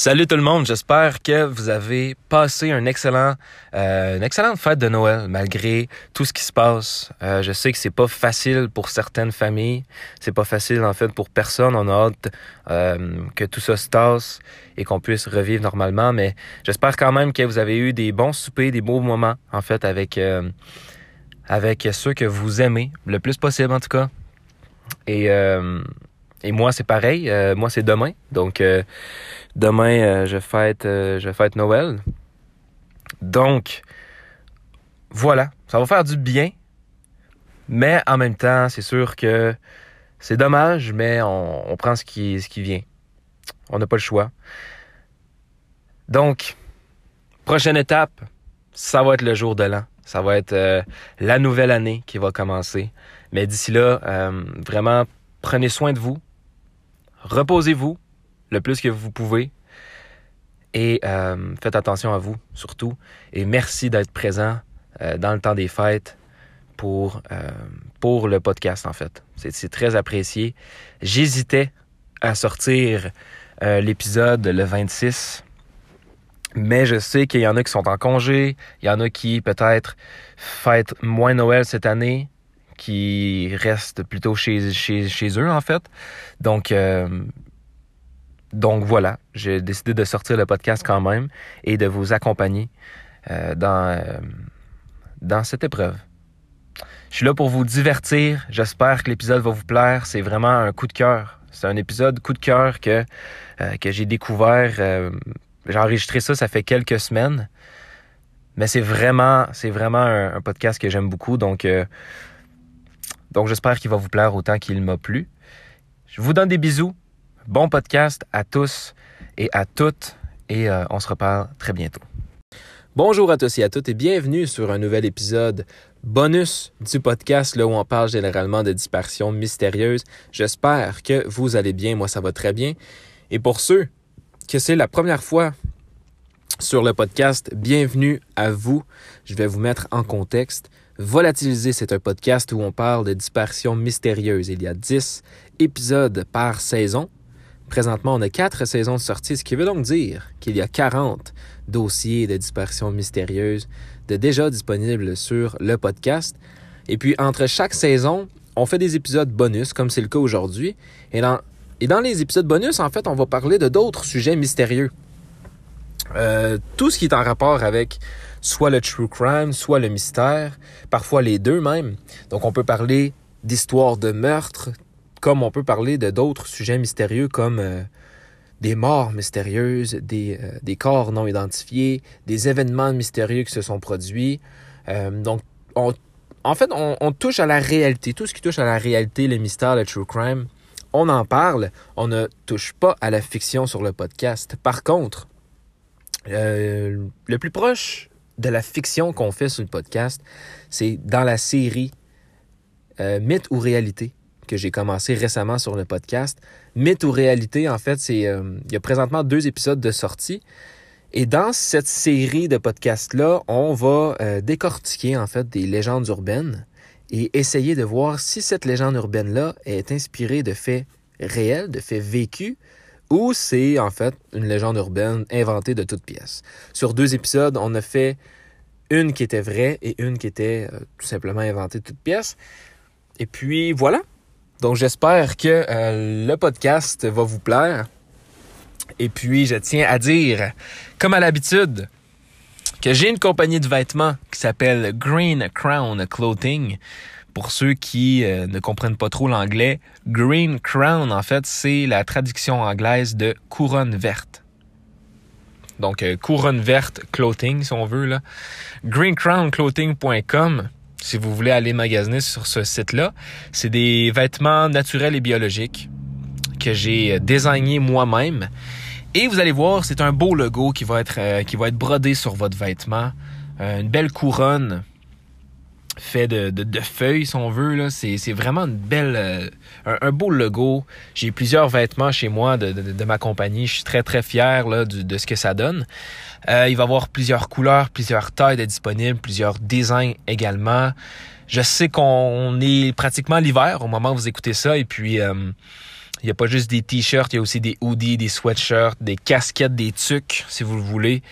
[0.00, 3.34] Salut tout le monde, j'espère que vous avez passé un excellent,
[3.74, 7.10] euh, une excellente fête de Noël malgré tout ce qui se passe.
[7.20, 9.82] Euh, je sais que c'est pas facile pour certaines familles,
[10.20, 11.74] c'est pas facile en fait pour personne.
[11.74, 12.32] On a hâte
[12.70, 14.38] euh, que tout ça se tasse
[14.76, 18.32] et qu'on puisse revivre normalement, mais j'espère quand même que vous avez eu des bons
[18.32, 20.48] soupers, des beaux moments en fait avec euh,
[21.48, 24.08] avec ceux que vous aimez le plus possible en tout cas.
[25.08, 25.82] Et euh,
[26.42, 27.28] et moi, c'est pareil.
[27.28, 28.12] Euh, moi, c'est demain.
[28.30, 28.82] Donc, euh,
[29.56, 31.98] demain, euh, je, fête, je Noël.
[33.20, 33.82] Donc,
[35.10, 35.50] voilà.
[35.66, 36.50] Ça va faire du bien.
[37.68, 39.54] Mais en même temps, c'est sûr que
[40.18, 42.80] c'est dommage, mais on, on, prend qui, ce qui vient.
[43.68, 44.30] On n'a pas le choix.
[46.08, 46.56] Donc,
[47.44, 48.22] prochaine étape,
[48.72, 49.84] ça va être le jour de l'an.
[50.04, 50.84] Ça va être
[51.20, 52.90] la nouvelle année qui va commencer.
[53.32, 54.00] Mais d'ici là,
[54.66, 55.04] vraiment,
[55.42, 56.18] prenez soin de vous
[57.28, 57.98] reposez-vous
[58.50, 59.50] le plus que vous pouvez
[60.74, 62.94] et euh, faites attention à vous surtout.
[63.32, 64.58] Et merci d'être présent
[65.00, 66.16] euh, dans le temps des fêtes
[66.76, 67.50] pour, euh,
[68.00, 69.22] pour le podcast en fait.
[69.36, 70.54] C'est très apprécié.
[71.02, 71.72] J'hésitais
[72.20, 73.10] à sortir
[73.60, 75.44] l'épisode le 26.
[76.54, 79.10] Mais je sais qu'il y en a qui sont en congé, il y en a
[79.10, 79.96] qui peut-être
[80.36, 82.28] fêtent moins Noël cette année,
[82.78, 85.82] qui restent plutôt chez, chez, chez eux, en fait.
[86.40, 87.24] Donc, euh,
[88.54, 91.28] donc voilà, j'ai décidé de sortir le podcast quand même
[91.64, 92.70] et de vous accompagner
[93.30, 94.18] euh, dans, euh,
[95.20, 95.96] dans cette épreuve.
[97.10, 98.46] Je suis là pour vous divertir.
[98.48, 100.06] J'espère que l'épisode va vous plaire.
[100.06, 101.40] C'est vraiment un coup de cœur.
[101.50, 103.04] C'est un épisode coup de cœur que,
[103.80, 105.10] que j'ai découvert.
[105.66, 107.48] J'ai enregistré ça, ça fait quelques semaines.
[108.56, 111.38] Mais c'est vraiment, c'est vraiment un, podcast que j'aime beaucoup.
[111.38, 111.66] Donc,
[113.30, 115.28] donc j'espère qu'il va vous plaire autant qu'il m'a plu.
[116.06, 116.94] Je vous donne des bisous.
[117.46, 118.94] Bon podcast à tous
[119.36, 120.16] et à toutes.
[120.48, 122.00] Et euh, on se reparle très bientôt.
[122.96, 125.66] Bonjour à tous et à toutes et bienvenue sur un nouvel épisode
[126.02, 130.04] bonus du podcast là où on parle généralement de disparitions mystérieuses.
[130.32, 132.72] J'espère que vous allez bien, moi ça va très bien.
[133.30, 133.88] Et pour ceux
[134.48, 135.52] que c'est la première fois
[136.58, 138.82] sur le podcast, bienvenue à vous.
[139.24, 140.70] Je vais vous mettre en contexte.
[141.00, 144.48] Volatiliser, c'est un podcast où on parle de disparitions mystérieuses.
[144.48, 145.22] Il y a 10
[145.60, 147.08] épisodes par saison.
[147.68, 150.66] Présentement, on a 4 saisons de sortie, ce qui veut donc dire qu'il y a
[150.66, 151.34] 40
[151.68, 153.68] dossiers de disparitions mystérieuses
[154.08, 156.34] de déjà disponibles sur le podcast.
[156.88, 158.26] Et puis, entre chaque saison,
[158.56, 160.74] on fait des épisodes bonus, comme c'est le cas aujourd'hui.
[161.12, 161.38] Et dans,
[161.80, 164.90] et dans les épisodes bonus, en fait, on va parler de d'autres sujets mystérieux.
[166.16, 168.00] Euh, tout ce qui est en rapport avec
[168.40, 170.58] soit le true crime, soit le mystère,
[170.90, 171.96] parfois les deux même.
[172.30, 173.12] Donc on peut parler
[173.44, 174.70] d'histoires de meurtres,
[175.20, 177.82] comme on peut parler de d'autres sujets mystérieux comme euh,
[178.60, 183.80] des morts mystérieuses, des, euh, des, corps non identifiés, des événements mystérieux qui se sont
[183.80, 184.40] produits.
[184.88, 185.40] Euh, donc
[185.74, 185.92] on,
[186.44, 189.36] en fait, on, touche à la réalité, tout ce qui touche à la réalité, le
[189.36, 190.46] mystère, le true crime.
[190.92, 194.56] On en parle, on ne touche pas à la fiction sur le podcast.
[194.62, 195.28] Par contre,
[196.26, 200.22] le plus proche de la fiction qu'on fait sur le podcast,
[200.70, 201.90] c'est dans la série
[203.00, 204.12] euh, Mythe ou réalité
[204.46, 206.40] que j'ai commencé récemment sur le podcast.
[206.74, 210.40] Mythe ou réalité, en fait, c'est euh, il y a présentement deux épisodes de sortie.
[211.12, 216.66] Et dans cette série de podcasts-là, on va euh, décortiquer en fait des légendes urbaines
[217.10, 220.86] et essayer de voir si cette légende urbaine-là est inspirée de faits
[221.20, 222.56] réels, de faits vécus,
[223.10, 226.42] ou c'est en fait une légende urbaine inventée de toutes pièces.
[226.72, 228.16] Sur deux épisodes, on a fait
[228.90, 232.36] une qui était vraie et une qui était euh, tout simplement inventée de toutes pièces.
[233.18, 234.00] Et puis voilà.
[234.60, 237.88] Donc j'espère que euh, le podcast va vous plaire.
[238.98, 240.52] Et puis je tiens à dire,
[240.98, 241.88] comme à l'habitude,
[242.80, 246.78] que j'ai une compagnie de vêtements qui s'appelle Green Crown Clothing.
[247.34, 252.04] Pour ceux qui euh, ne comprennent pas trop l'anglais, Green Crown, en fait, c'est la
[252.04, 254.42] traduction anglaise de couronne verte.
[255.78, 258.20] Donc, euh, couronne verte clothing, si on veut, là.
[258.84, 260.68] greencrownclothing.com,
[261.00, 263.12] si vous voulez aller magasiner sur ce site-là.
[263.52, 265.88] C'est des vêtements naturels et biologiques
[266.58, 268.48] que j'ai désigné moi-même.
[269.14, 271.76] Et vous allez voir, c'est un beau logo qui va être, euh, qui va être
[271.76, 273.12] brodé sur votre vêtement.
[273.60, 274.82] Euh, une belle couronne
[275.98, 277.74] fait de, de, feuilles, si on veut.
[277.74, 277.90] Là.
[277.90, 279.48] C'est, c'est vraiment une belle, euh,
[280.00, 280.84] un, beau logo.
[281.14, 283.66] J'ai plusieurs vêtements chez moi de, de, ma compagnie.
[283.66, 285.86] Je suis très, très fier là, de, ce que ça donne.
[286.48, 290.92] Euh, il va y avoir plusieurs couleurs, plusieurs tailles disponibles, plusieurs designs également.
[291.46, 294.76] Je sais qu'on est pratiquement l'hiver au moment où vous écoutez ça.
[294.76, 295.34] Et puis, euh,
[296.22, 298.96] Il n'y a pas juste des t-shirts, il y a aussi des hoodies, des sweatshirts,
[299.00, 301.22] des casquettes, des tucs, si vous le voulez.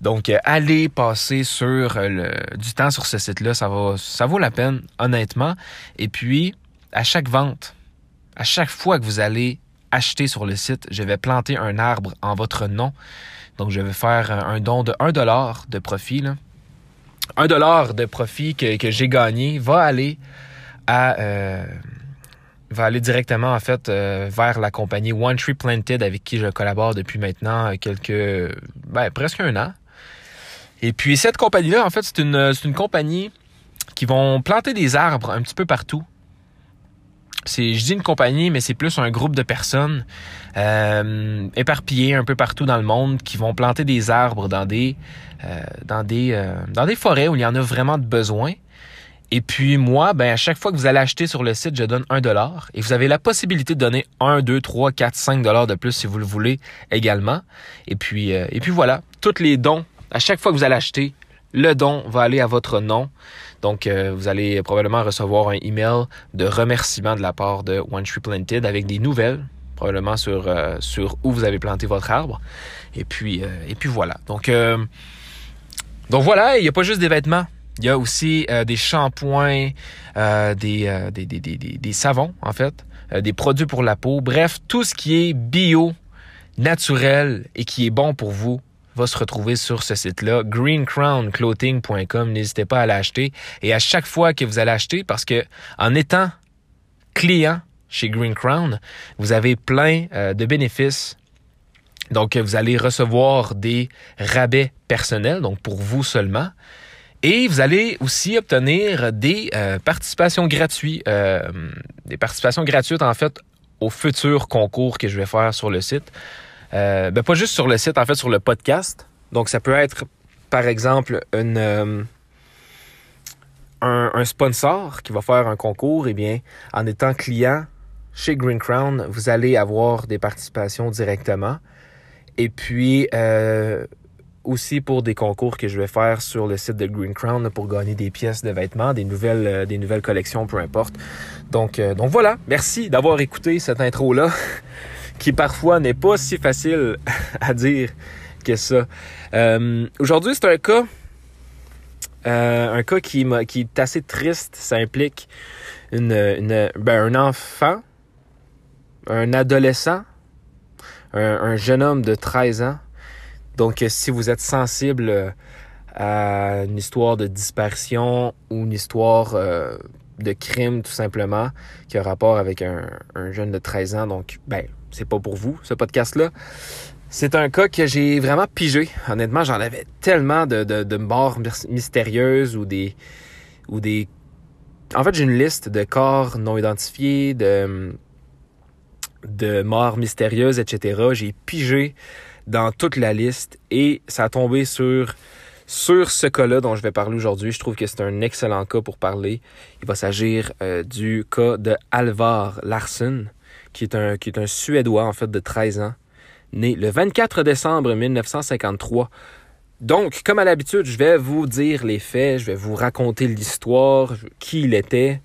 [0.00, 4.26] Donc, euh, allez passer sur euh, le, du temps sur ce site-là, ça va, ça
[4.26, 5.54] vaut la peine, honnêtement.
[5.98, 6.54] Et puis,
[6.92, 7.74] à chaque vente,
[8.34, 9.60] à chaque fois que vous allez
[9.92, 12.92] acheter sur le site, je vais planter un arbre en votre nom.
[13.58, 16.20] Donc, je vais faire un don de 1 dollar de profit.
[16.20, 16.36] Là.
[17.36, 20.18] 1 dollar de profit que, j'ai gagné va aller
[20.86, 21.64] à euh,
[22.72, 26.48] va aller directement en fait euh, vers la compagnie One Tree Planted avec qui je
[26.48, 28.54] collabore depuis maintenant quelques
[28.86, 29.72] ben, presque un an.
[30.82, 33.30] Et puis cette compagnie-là, en fait, c'est une, c'est une compagnie
[33.94, 36.02] qui vont planter des arbres un petit peu partout.
[37.46, 40.04] Je dis une compagnie, mais c'est plus un groupe de personnes
[40.56, 44.96] euh, éparpillées un peu partout dans le monde qui vont planter des arbres dans des
[45.44, 48.52] euh, dans des euh, dans des forêts où il y en a vraiment de besoin.
[49.32, 51.84] Et puis moi, ben à chaque fois que vous allez acheter sur le site, je
[51.84, 52.68] donne un dollar.
[52.74, 55.92] Et vous avez la possibilité de donner un, deux, trois, quatre, cinq dollars de plus
[55.92, 57.40] si vous le voulez également.
[57.88, 61.14] Et puis et puis voilà, tous les dons à chaque fois que vous allez acheter,
[61.52, 63.08] le don va aller à votre nom.
[63.62, 68.04] Donc, euh, vous allez probablement recevoir un email de remerciement de la part de One
[68.04, 69.44] Tree Planted avec des nouvelles,
[69.76, 72.40] probablement sur, euh, sur où vous avez planté votre arbre.
[72.94, 74.18] Et puis, euh, et puis voilà.
[74.26, 74.50] Donc,
[76.10, 77.46] donc voilà, il n'y a pas juste des vêtements.
[77.78, 79.70] Il y a aussi des shampoings,
[80.14, 82.84] des, des, des, des, des, savons, en fait,
[83.18, 84.20] des produits pour la peau.
[84.20, 85.94] Bref, tout ce qui est bio,
[86.58, 88.60] naturel et qui est bon pour vous
[88.94, 92.32] va se retrouver sur ce site-là, greencrownclothing.com.
[92.32, 93.32] N'hésitez pas à l'acheter.
[93.62, 95.44] Et à chaque fois que vous allez acheter, parce que
[95.78, 96.30] en étant
[97.14, 98.80] client chez Green Crown,
[99.18, 101.16] vous avez plein euh, de bénéfices.
[102.10, 103.88] Donc, vous allez recevoir des
[104.18, 106.48] rabais personnels, donc pour vous seulement.
[107.22, 111.40] Et vous allez aussi obtenir des euh, participations gratuites, euh,
[112.04, 113.38] des participations gratuites en fait
[113.80, 116.10] aux futurs concours que je vais faire sur le site.
[116.74, 119.06] Euh, ben pas juste sur le site, en fait, sur le podcast.
[119.32, 120.04] Donc, ça peut être,
[120.50, 122.02] par exemple, une, euh,
[123.82, 126.08] un, sponsor qui va faire un concours.
[126.08, 126.38] Eh bien,
[126.72, 127.66] en étant client
[128.14, 131.58] chez Green Crown, vous allez avoir des participations directement.
[132.38, 133.86] Et puis, euh,
[134.44, 137.68] aussi pour des concours que je vais faire sur le site de Green Crown pour
[137.68, 140.94] gagner des pièces de vêtements, des nouvelles, des nouvelles collections, peu importe.
[141.50, 142.36] Donc, donc voilà.
[142.48, 144.30] Merci d'avoir écouté cette intro-là.
[145.22, 146.96] qui parfois n'est pas si facile
[147.40, 147.90] à dire
[148.44, 148.88] que ça.
[149.34, 150.84] Euh, aujourd'hui, c'est un cas,
[152.26, 154.56] euh, un cas qui, qui est assez triste.
[154.56, 155.28] Ça implique
[155.92, 156.08] une,
[156.76, 157.82] ben, un enfant,
[159.06, 160.02] un adolescent,
[161.12, 162.78] un, jeune homme de 13 ans.
[163.56, 165.34] Donc, si vous êtes sensible
[165.94, 169.76] à une histoire de disparition ou une histoire euh,
[170.18, 171.50] de crime, tout simplement,
[171.88, 175.36] qui a rapport avec un, un jeune de 13 ans, donc, ben, c'est pas pour
[175.36, 176.30] vous, ce podcast-là.
[177.08, 178.88] C'est un cas que j'ai vraiment pigé.
[179.06, 181.38] Honnêtement, j'en avais tellement de, de, morts
[181.68, 182.96] mystérieuses ou des.
[183.68, 184.08] ou des.
[184.94, 187.94] En fait, j'ai une liste de corps non identifiés, de,
[189.26, 191.02] de morts mystérieuses, etc.
[191.12, 191.94] J'ai pigé
[192.46, 195.14] dans toute la liste et ça a tombé sur,
[195.66, 197.52] sur ce cas-là dont je vais parler aujourd'hui.
[197.52, 199.40] Je trouve que c'est un excellent cas pour parler.
[199.82, 203.26] Il va s'agir euh, du cas de Alvar Larsson
[203.72, 205.94] qui est un, qui est un Suédois, en fait, de 13 ans,
[206.52, 209.10] né le 24 décembre 1953.
[209.80, 214.14] Donc, comme à l'habitude, je vais vous dire les faits, je vais vous raconter l'histoire,
[214.38, 215.20] qui il était,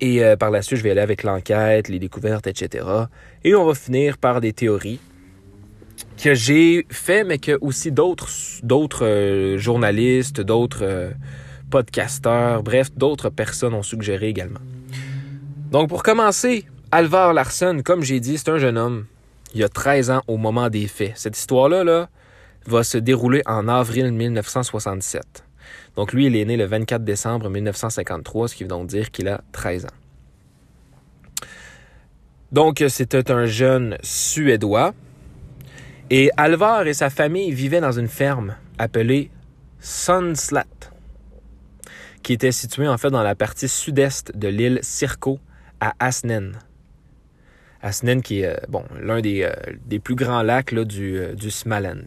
[0.00, 2.86] et euh, par la suite, je vais aller avec l'enquête, les découvertes, etc.
[3.44, 5.00] Et on va finir par des théories
[6.22, 8.30] que j'ai fait, mais que aussi d'autres,
[8.62, 11.10] d'autres euh, journalistes, d'autres euh,
[11.70, 14.60] podcasteurs, bref, d'autres personnes ont suggéré également.
[15.70, 19.06] Donc, pour commencer, Alvar Larsson, comme j'ai dit, c'est un jeune homme.
[19.54, 21.12] Il a 13 ans au moment des faits.
[21.16, 22.08] Cette histoire-là là,
[22.66, 25.44] va se dérouler en avril 1967.
[25.96, 29.28] Donc lui, il est né le 24 décembre 1953, ce qui veut donc dire qu'il
[29.28, 29.88] a 13 ans.
[32.52, 34.94] Donc c'était un jeune Suédois.
[36.10, 39.30] Et Alvar et sa famille vivaient dans une ferme appelée
[39.80, 40.64] Sunslat,
[42.22, 45.40] qui était située en fait dans la partie sud-est de l'île Sirko
[45.80, 46.58] à Asnen.
[47.82, 49.52] Asnen, qui est euh, bon, l'un des, euh,
[49.84, 52.06] des, plus grands lacs là, du, euh, du Smaland.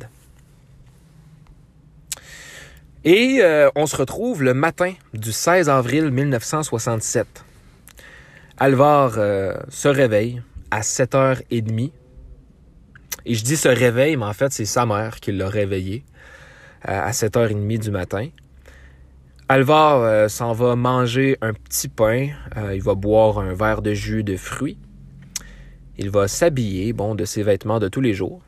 [3.03, 3.41] Et
[3.75, 7.25] on se retrouve le matin du 16 avril 1967.
[8.57, 11.91] Alvar se réveille à 7h30.
[13.29, 16.05] Et je dis se réveille, mais en fait, c'est sa mère qui l'a réveillé
[16.81, 18.29] à 7h30 du matin.
[19.49, 22.29] Alvar s'en va manger un petit pain.
[22.73, 24.77] il va boire un verre de jus de fruits.
[25.97, 28.41] Il va s'habiller, bon, de ses vêtements de tous les jours.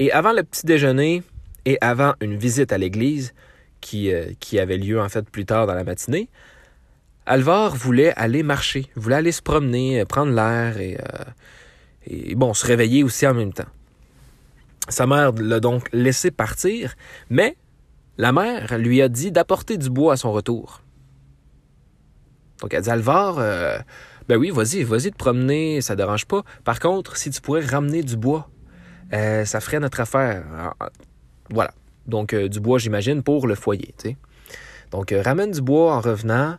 [0.00, 1.22] Et avant le petit déjeuner
[1.64, 3.32] et avant une visite à l'église,
[3.80, 6.28] qui, euh, qui avait lieu en fait plus tard dans la matinée,
[7.26, 10.98] Alvar voulait aller marcher, voulait aller se promener, prendre l'air et,
[12.08, 13.66] et bon, se réveiller aussi en même temps.
[14.88, 16.94] Sa mère l'a donc laissé partir,
[17.28, 17.56] mais
[18.18, 20.82] la mère lui a dit d'apporter du bois à son retour.
[22.60, 23.78] Donc elle dit Alvar, euh,
[24.28, 26.42] ben oui, vas-y, vas-y te promener, ça dérange pas.
[26.64, 28.48] Par contre, si tu pourrais ramener du bois,
[29.12, 30.44] euh, ça ferait notre affaire.
[30.80, 30.88] Ah,
[31.50, 31.72] voilà.
[32.06, 33.94] Donc euh, du bois, j'imagine, pour le foyer.
[34.92, 36.56] Donc ramène du bois en revenant.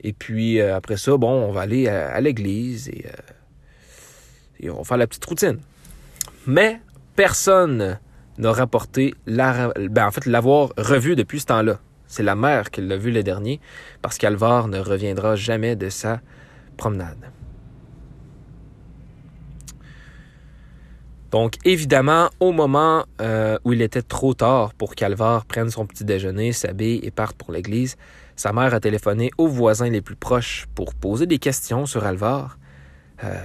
[0.00, 3.06] Et puis après ça, bon, on va aller à, l'église et,
[4.60, 5.58] et on va faire la petite routine.
[6.46, 6.80] Mais
[7.16, 7.98] personne
[8.38, 11.78] n'a rapporté la, ben, l'avoir revu depuis ce temps-là.
[12.06, 13.60] C'est la mère qui l'a vu le dernier,
[14.02, 16.20] parce qu'Alvar ne reviendra jamais de sa
[16.76, 17.30] promenade.
[21.30, 26.04] Donc, évidemment, au moment euh, où il était trop tard pour qu'Alvar prenne son petit
[26.04, 27.96] déjeuner, s'habille et parte pour l'église,
[28.36, 32.58] sa mère a téléphoné aux voisins les plus proches pour poser des questions sur Alvar.
[33.24, 33.36] Euh,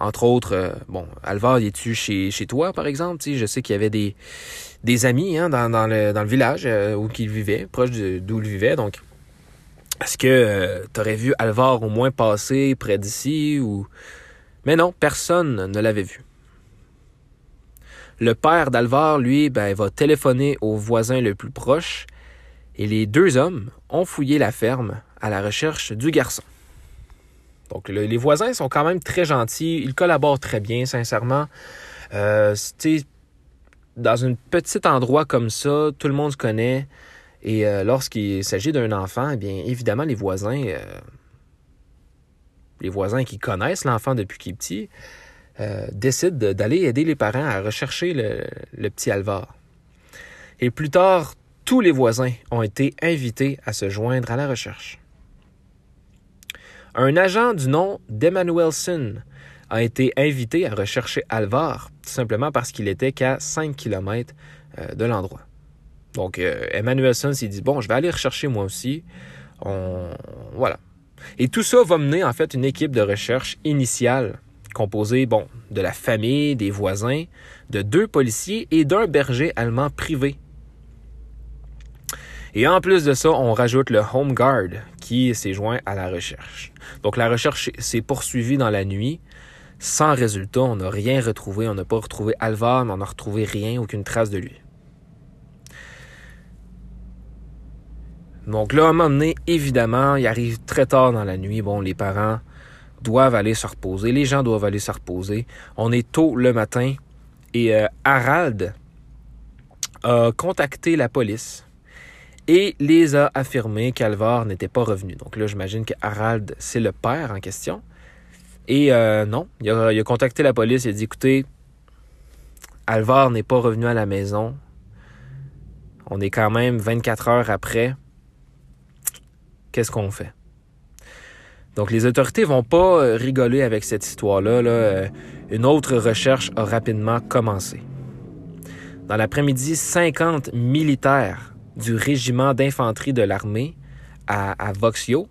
[0.00, 3.22] entre autres, euh, bon, Alvar, es-tu chez, chez toi, par exemple?
[3.26, 6.94] je sais qu'il y avait des, amis hein, dans, dans, le, dans le village euh,
[6.94, 8.76] où il vivait, proche d'où il vivait.
[8.76, 9.00] Donc,
[10.02, 13.86] est-ce que euh, tu aurais vu Alvar au moins passer près d'ici ou?
[14.64, 16.22] Mais non, personne ne l'avait vu.
[18.20, 22.06] Le père d'Alvar, lui, ben, va téléphoner au voisin le plus proche
[22.76, 26.42] et les deux hommes ont fouillé la ferme à la recherche du garçon.
[27.70, 29.82] Donc, les voisins sont quand même très gentils.
[29.84, 31.46] Ils collaborent très bien, sincèrement.
[32.14, 32.54] Euh,
[33.96, 36.86] dans un petit endroit comme ça, tout le monde connaît.
[37.42, 40.78] Et euh, lorsqu'il s'agit d'un enfant, eh bien, évidemment, les voisins, euh,
[42.80, 44.88] les voisins qui connaissent l'enfant depuis qu'il est petit,
[45.60, 49.54] euh, décident d'aller aider les parents à rechercher le petit Alvar.
[50.60, 51.34] Et plus tard,
[51.64, 54.98] tous les voisins ont été invités à se joindre à la recherche.
[57.00, 59.22] Un agent du nom d'Emmanuelson
[59.70, 64.34] a été invité à rechercher Alvar, tout simplement parce qu'il était qu'à 5 km
[64.78, 65.42] euh, de l'endroit.
[66.14, 69.04] Donc, euh, Emmanuelson s'est dit, bon, je vais aller rechercher moi aussi.
[69.62, 70.80] Voilà.
[71.38, 74.40] Et tout ça va mener, en fait, une équipe de recherche initiale
[74.74, 77.26] composée, bon, de la famille, des voisins,
[77.70, 80.36] de deux policiers et d'un berger allemand privé
[82.54, 84.70] et en plus de ça, on rajoute le Home Guard
[85.08, 86.70] qui s'est joint à la recherche.
[87.02, 89.20] Donc la recherche s'est poursuivie dans la nuit.
[89.78, 91.66] Sans résultat, on n'a rien retrouvé.
[91.66, 94.60] On n'a pas retrouvé Alvar, mais on n'a retrouvé rien, aucune trace de lui.
[98.46, 101.62] Donc là, à un moment donné, évidemment, il arrive très tard dans la nuit.
[101.62, 102.40] Bon, les parents
[103.00, 104.12] doivent aller se reposer.
[104.12, 105.46] Les gens doivent aller se reposer.
[105.78, 106.94] On est tôt le matin.
[107.54, 108.74] Et euh, Harald
[110.02, 111.64] a contacté la police
[112.48, 115.14] et les a affirmé qu'Alvar n'était pas revenu.
[115.14, 117.82] Donc là, j'imagine que Harald, c'est le père en question.
[118.66, 121.44] Et euh, non, il a, contacté la police, il a dit, écoutez,
[122.86, 124.56] Alvar n'est pas revenu à la maison.
[126.10, 127.94] On est quand même 24 heures après.
[129.70, 130.32] Qu'est-ce qu'on fait?
[131.76, 134.62] Donc les autorités vont pas euh, rigoler avec cette histoire-là.
[134.62, 134.70] Là.
[134.70, 135.08] Euh,
[135.50, 137.82] une autre recherche a rapidement commencé.
[139.06, 143.76] Dans l'après-midi, 50 militaires du régiment d'infanterie de l'armée
[144.26, 145.28] à, Voxio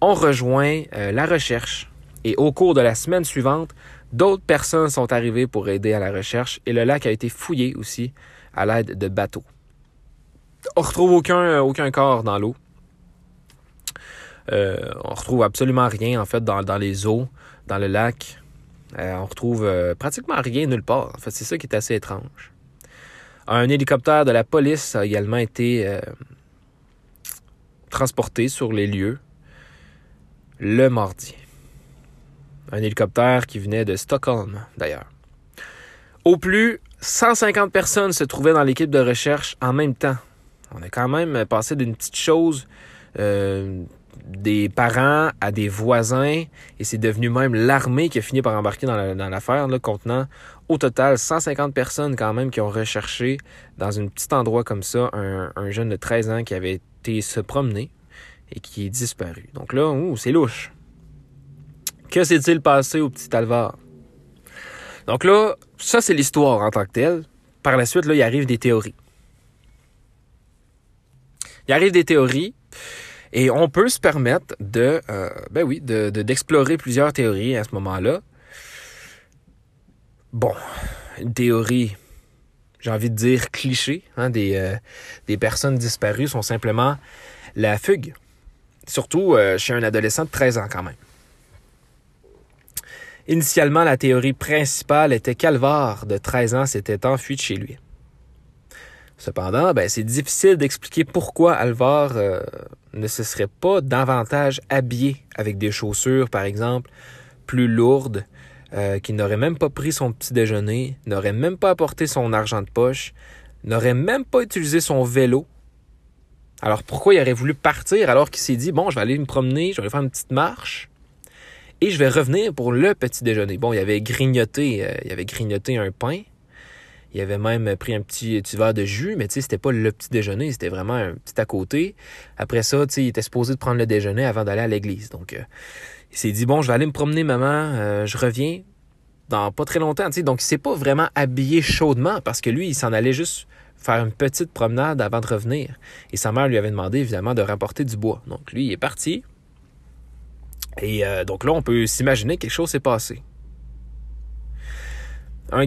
[0.00, 1.90] ont rejoint euh, la recherche.
[2.22, 3.74] Et au cours de la semaine suivante,
[4.12, 7.74] d'autres personnes sont arrivées pour aider à la recherche et le lac a été fouillé
[7.74, 8.12] aussi
[8.54, 9.44] à l'aide de bateaux.
[10.76, 12.54] On retrouve aucun, euh, aucun corps dans l'eau.
[14.50, 17.28] Euh, on retrouve absolument rien en fait dans, les eaux,
[17.66, 18.40] dans le lac.
[18.98, 21.12] Euh, on retrouve pratiquement rien nulle part.
[21.14, 22.52] En fait, c'est ça qui est assez étrange.
[23.50, 26.00] Un hélicoptère de la police a également été euh,
[27.88, 29.18] transporté sur les lieux
[30.58, 31.34] le mardi.
[32.72, 35.06] Un hélicoptère qui venait de Stockholm, d'ailleurs.
[36.26, 40.16] Au plus, 150 personnes se trouvaient dans l'équipe de recherche en même temps.
[40.74, 42.68] On a quand même passé d'une petite chose
[43.18, 43.82] euh,
[44.26, 46.44] des parents à des voisins
[46.78, 50.26] et c'est devenu même l'armée qui a fini par embarquer dans l'affaire, contenant
[50.68, 53.38] au total 150 personnes quand même qui ont recherché
[53.78, 57.40] dans un petit endroit comme ça un, jeune de 13 ans qui avait été se
[57.40, 57.90] promener
[58.52, 59.48] et qui est disparu.
[59.54, 60.72] Donc là, c'est louche.
[62.10, 63.76] Que s'est-il passé au petit Alvar?
[65.06, 67.24] Donc là, ça c'est l'histoire en tant que telle.
[67.62, 68.94] Par la suite, là, il arrive des théories.
[71.66, 72.54] Il arrive des théories
[73.32, 78.20] et on peut se permettre de, euh, ben oui, d'explorer plusieurs théories à ce moment-là.
[80.32, 80.52] Bon,
[81.18, 81.96] une théorie,
[82.80, 86.96] j'ai envie de dire cliché, hein, des, euh, personnes disparues sont simplement
[87.56, 88.12] la fugue.
[88.86, 90.96] Surtout euh, chez un adolescent de 13 ans quand même.
[93.26, 97.78] Initialement, la théorie principale était qu'Alvar, de 13 ans, s'était enfui de chez lui.
[99.16, 102.40] Cependant, ben, c'est difficile d'expliquer pourquoi Alvar euh,
[102.92, 106.90] ne se serait pas davantage habillé avec des chaussures, par exemple,
[107.46, 108.24] plus lourdes,
[108.74, 112.62] euh, qu'il n'aurait même pas pris son petit déjeuner, n'aurait même pas apporté son argent
[112.62, 113.14] de poche,
[113.64, 115.46] n'aurait même pas utilisé son vélo.
[116.60, 119.26] Alors pourquoi il aurait voulu partir alors qu'il s'est dit, bon, je vais aller me
[119.26, 120.88] promener, je vais faire une petite marche
[121.80, 123.56] et je vais revenir pour le petit déjeuner.
[123.58, 126.22] Bon, il avait grignoté, euh, il avait grignoté un pain,
[127.14, 129.92] il avait même pris un petit, petit de jus, mais tu sais, c'était pas le
[129.92, 131.94] petit déjeuner, c'était vraiment un petit à côté.
[132.36, 135.08] Après ça, tu sais, il était supposé de prendre le déjeuner avant d'aller à l'église.
[135.08, 135.42] Donc, euh,
[136.12, 138.62] il s'est dit, bon, je vais aller me promener, maman, euh, je reviens
[139.28, 140.08] dans pas très longtemps.
[140.08, 143.46] Donc, il s'est pas vraiment habillé chaudement parce que lui, il s'en allait juste
[143.76, 145.78] faire une petite promenade avant de revenir.
[146.12, 148.22] Et sa mère lui avait demandé, évidemment, de rapporter du bois.
[148.26, 149.22] Donc, lui, il est parti.
[150.80, 153.22] Et euh, donc là, on peut s'imaginer que quelque chose s'est passé.
[155.50, 155.64] Un,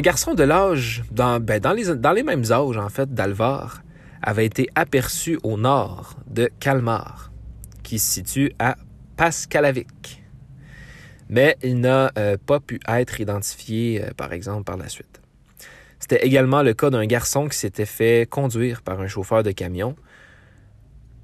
[0.00, 3.82] garçon de l'âge, dans, ben, dans, les, dans les mêmes âges en fait d'Alvar,
[4.22, 7.32] avait été aperçu au nord de Kalmar,
[7.82, 8.76] qui se situe à
[9.22, 10.20] Paskalavik.
[11.28, 15.20] Mais il n'a euh, pas pu être identifié, euh, par exemple, par la suite.
[16.00, 19.94] C'était également le cas d'un garçon qui s'était fait conduire par un chauffeur de camion,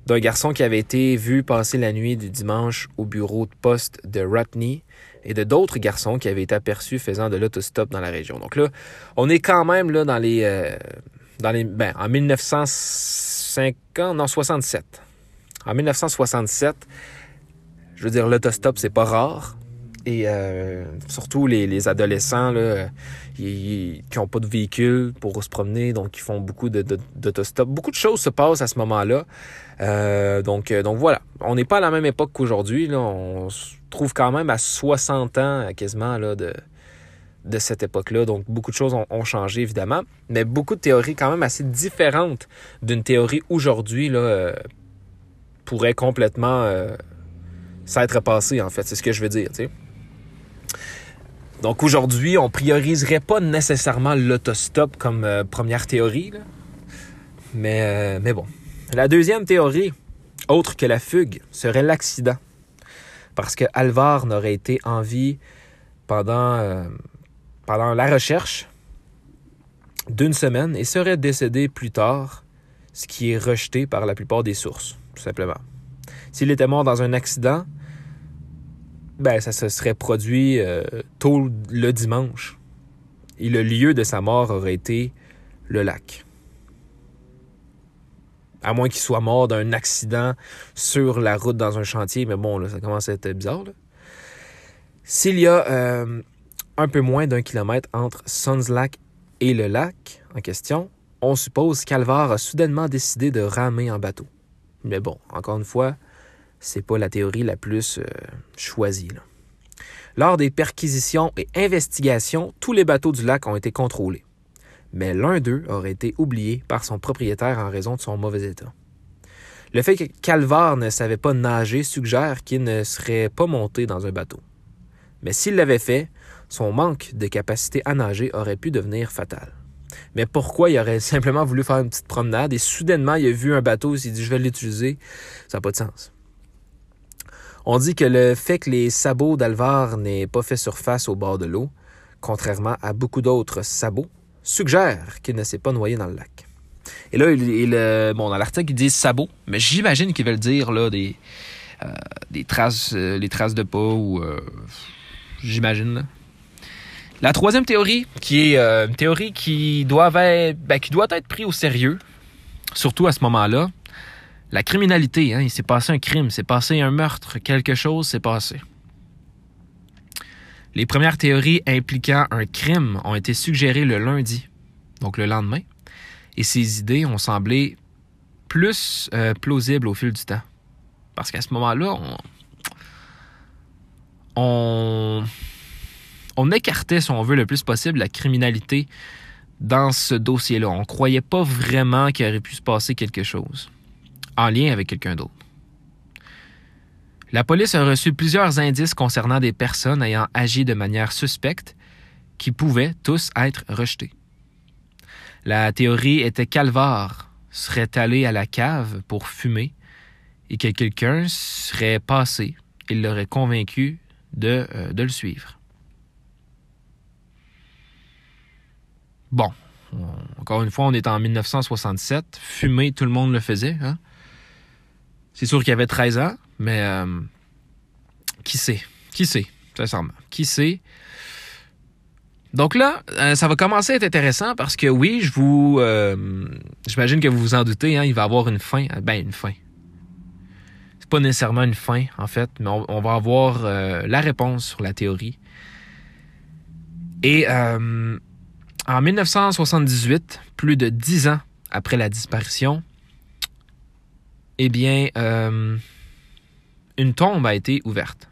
[0.07, 3.99] d'un garçon qui avait été vu passer la nuit du dimanche au bureau de poste
[4.07, 4.85] de Rutney
[5.25, 8.39] et de d'autres garçons qui avaient été aperçus faisant de l'autostop dans la région.
[8.39, 8.69] Donc là,
[9.17, 10.77] on est quand même là dans les euh,
[11.41, 14.85] dans les ben, en 1950 non 67.
[15.67, 16.77] En 1967,
[17.99, 19.57] je veux dire l'autostop c'est pas rare
[20.07, 22.89] et euh, surtout les, adolescents là,
[23.35, 27.69] qui n'ont pas de véhicule pour se promener, donc ils font beaucoup d'autostop.
[27.69, 29.27] Beaucoup de choses se passent à ce moment-là.
[29.81, 32.89] Euh, donc, donc voilà, on n'est pas à la même époque qu'aujourd'hui.
[32.95, 36.55] On se trouve quand même à 60 ans quasiment là, de,
[37.45, 38.25] de cette époque-là.
[38.25, 42.49] Donc beaucoup de choses ont, changé évidemment, mais beaucoup de théories quand même assez différentes
[42.83, 44.55] d'une théorie aujourd'hui euh,
[45.65, 46.97] pourraient complètement euh,
[47.89, 48.87] s'être passées en fait.
[48.87, 49.49] C'est ce que je veux dire.
[49.49, 49.71] Tu sais.
[51.63, 56.33] Donc aujourd'hui, on prioriserait pas nécessairement l'autostop comme euh, première théorie,
[57.55, 58.47] Mais, euh, mais bon.
[58.95, 59.93] La deuxième théorie,
[60.49, 62.37] autre que la fugue, serait l'accident.
[63.35, 65.39] Parce que Alvar n'aurait été en vie
[66.07, 66.85] pendant, euh,
[67.67, 68.69] pendant la recherche
[70.09, 72.45] d'une semaine et serait décédé plus tard,
[72.93, 75.59] ce qui est rejeté par la plupart des sources, tout simplement.
[76.33, 77.65] S'il était mort dans un accident,
[79.19, 80.83] ben, ça se serait produit euh,
[81.19, 82.59] tôt le dimanche.
[83.39, 85.13] Et le lieu de sa mort aurait été
[85.67, 86.25] le lac.
[88.63, 90.35] À moins qu'il soit mort d'un accident
[90.75, 93.65] sur la route dans un chantier, mais bon, là, ça commence à être bizarre.
[95.05, 96.23] S'il y a euh,
[96.77, 98.99] un peu moins d'un kilomètre entre Sons Lake
[99.41, 100.91] et le lac en question,
[101.23, 104.27] on suppose qu'Alvar a soudainement décidé de ramer en bateau.
[104.85, 105.97] Mais bon, encore une fois,
[106.61, 108.05] c'est pas la théorie la plus euh,
[108.57, 109.09] choisie.
[110.17, 114.25] Lors des perquisitions et investigations, tous les bateaux du lac ont été contrôlés.
[114.93, 118.73] Mais l'un d'eux aurait été oublié par son propriétaire en raison de son mauvais état.
[119.75, 124.07] Le fait que Calvar ne savait pas nager suggère qu'il ne serait pas monté dans
[124.07, 124.41] un bateau.
[125.23, 126.11] Mais s'il l'avait fait,
[126.49, 129.53] son manque de capacité à nager aurait pu devenir fatal.
[130.15, 133.55] Mais pourquoi il aurait simplement voulu faire une petite promenade et soudainement il a vu
[133.55, 134.99] un bateau, il s'est dit je vais l'utiliser,
[135.49, 136.13] ça n'a pas de sens.
[137.71, 141.37] On dit que le fait que les sabots d'Alvar n'aient pas fait surface au bord
[141.37, 141.69] de l'eau,
[142.23, 144.07] contrairement à beaucoup d'autres sabots,
[144.43, 146.47] suggère qu'il ne s'est pas noyé dans le lac.
[147.13, 151.15] Et là, euh, dans l'article, ils disent sabots, mais j'imagine qu'ils veulent dire là, des,
[151.83, 154.25] euh, traces, euh, les traces de pas ou.
[155.43, 156.07] j'imagine.
[157.21, 161.45] La troisième théorie, qui est une théorie qui doit, être, ben, qui doit être prise
[161.45, 161.99] au sérieux,
[162.73, 163.69] surtout à ce moment-là,
[164.51, 168.21] la criminalité, hein, il s'est passé un crime, s'est passé un meurtre, quelque chose s'est
[168.21, 168.61] passé.
[170.75, 174.49] Les premières théories impliquant un crime ont été suggérées le lundi,
[175.01, 175.61] donc le lendemain,
[176.37, 177.77] et ces idées ont semblé
[178.49, 180.41] plus euh, plausibles au fil du temps.
[181.15, 181.99] Parce qu'à ce moment-là,
[184.37, 185.25] on,
[186.37, 188.87] on, écartait, si on veut, le plus possible la criminalité
[189.61, 190.69] dans ce dossier-là.
[190.69, 193.69] On ne croyait pas vraiment qu'il aurait pu se passer quelque chose
[194.39, 195.35] en lien avec quelqu'un d'autre.
[197.31, 201.77] La police a reçu plusieurs indices concernant des personnes ayant agi de manière suspecte
[202.39, 204.13] qui pouvaient tous être rejetés.
[205.45, 209.75] La théorie était qu'Alvar serait allé à la cave pour fumer
[210.49, 212.57] et que quelqu'un serait passé
[212.89, 213.99] et l'aurait convaincu
[214.35, 215.59] de, euh, de le suivre.
[219.31, 219.53] Bon,
[220.39, 222.39] encore une fois, on est en 1967.
[222.41, 223.77] Fumer, tout le monde le faisait.
[223.83, 223.99] Hein?
[225.39, 227.21] C'est sûr qu'il y avait 13 ans, mais euh,
[228.43, 228.83] qui sait?
[229.13, 229.47] Qui sait,
[229.77, 230.11] sincèrement?
[230.31, 230.81] Qui sait?
[232.55, 236.49] Donc là, euh, ça va commencer à être intéressant parce que oui, je vous, euh,
[236.89, 238.87] j'imagine que vous vous en doutez, hein, il va avoir une fin.
[239.01, 239.53] Ben une fin.
[240.99, 244.93] C'est pas nécessairement une fin en fait, mais on, va avoir la réponse sur la
[244.93, 245.39] théorie.
[247.23, 251.39] Et en 1978, plus de dix ans
[251.71, 252.83] après la disparition,
[254.59, 255.77] eh bien, euh,
[256.97, 258.29] une tombe a été ouverte.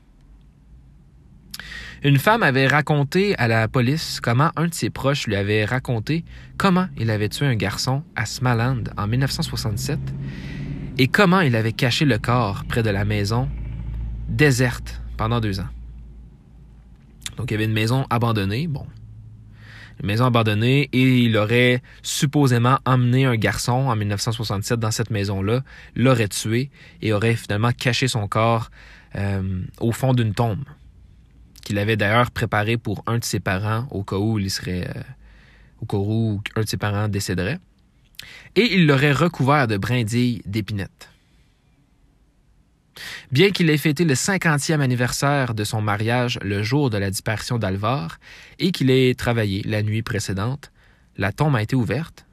[2.02, 6.24] Une femme avait raconté à la police comment un de ses proches lui avait raconté
[6.58, 9.98] comment il avait tué un garçon à Smaland en 1967
[10.98, 13.48] et comment il avait caché le corps près de la maison
[14.28, 15.68] déserte pendant deux ans.
[17.36, 18.66] Donc il y avait une maison abandonnée.
[18.66, 18.86] Bon,
[20.00, 25.62] une maison abandonnée et il aurait supposément emmené un garçon en 1967 dans cette maison-là,
[25.94, 26.70] l'aurait tué
[27.02, 28.70] et aurait finalement caché son corps
[29.14, 30.64] euh, au fond d'une tombe
[31.64, 35.02] qu'il avait d'ailleurs préparé pour un de ses parents au cas où il serait euh,
[35.80, 37.58] au cas où un de ses parents décéderait
[38.54, 41.10] et il l'aurait recouvert de brindilles d'épinettes.
[43.32, 47.58] Bien qu'il ait fêté le 50e anniversaire de son mariage le jour de la disparition
[47.58, 48.18] d'Alvar
[48.58, 50.72] et qu'il ait travaillé la nuit précédente,
[51.16, 52.26] la tombe a été ouverte.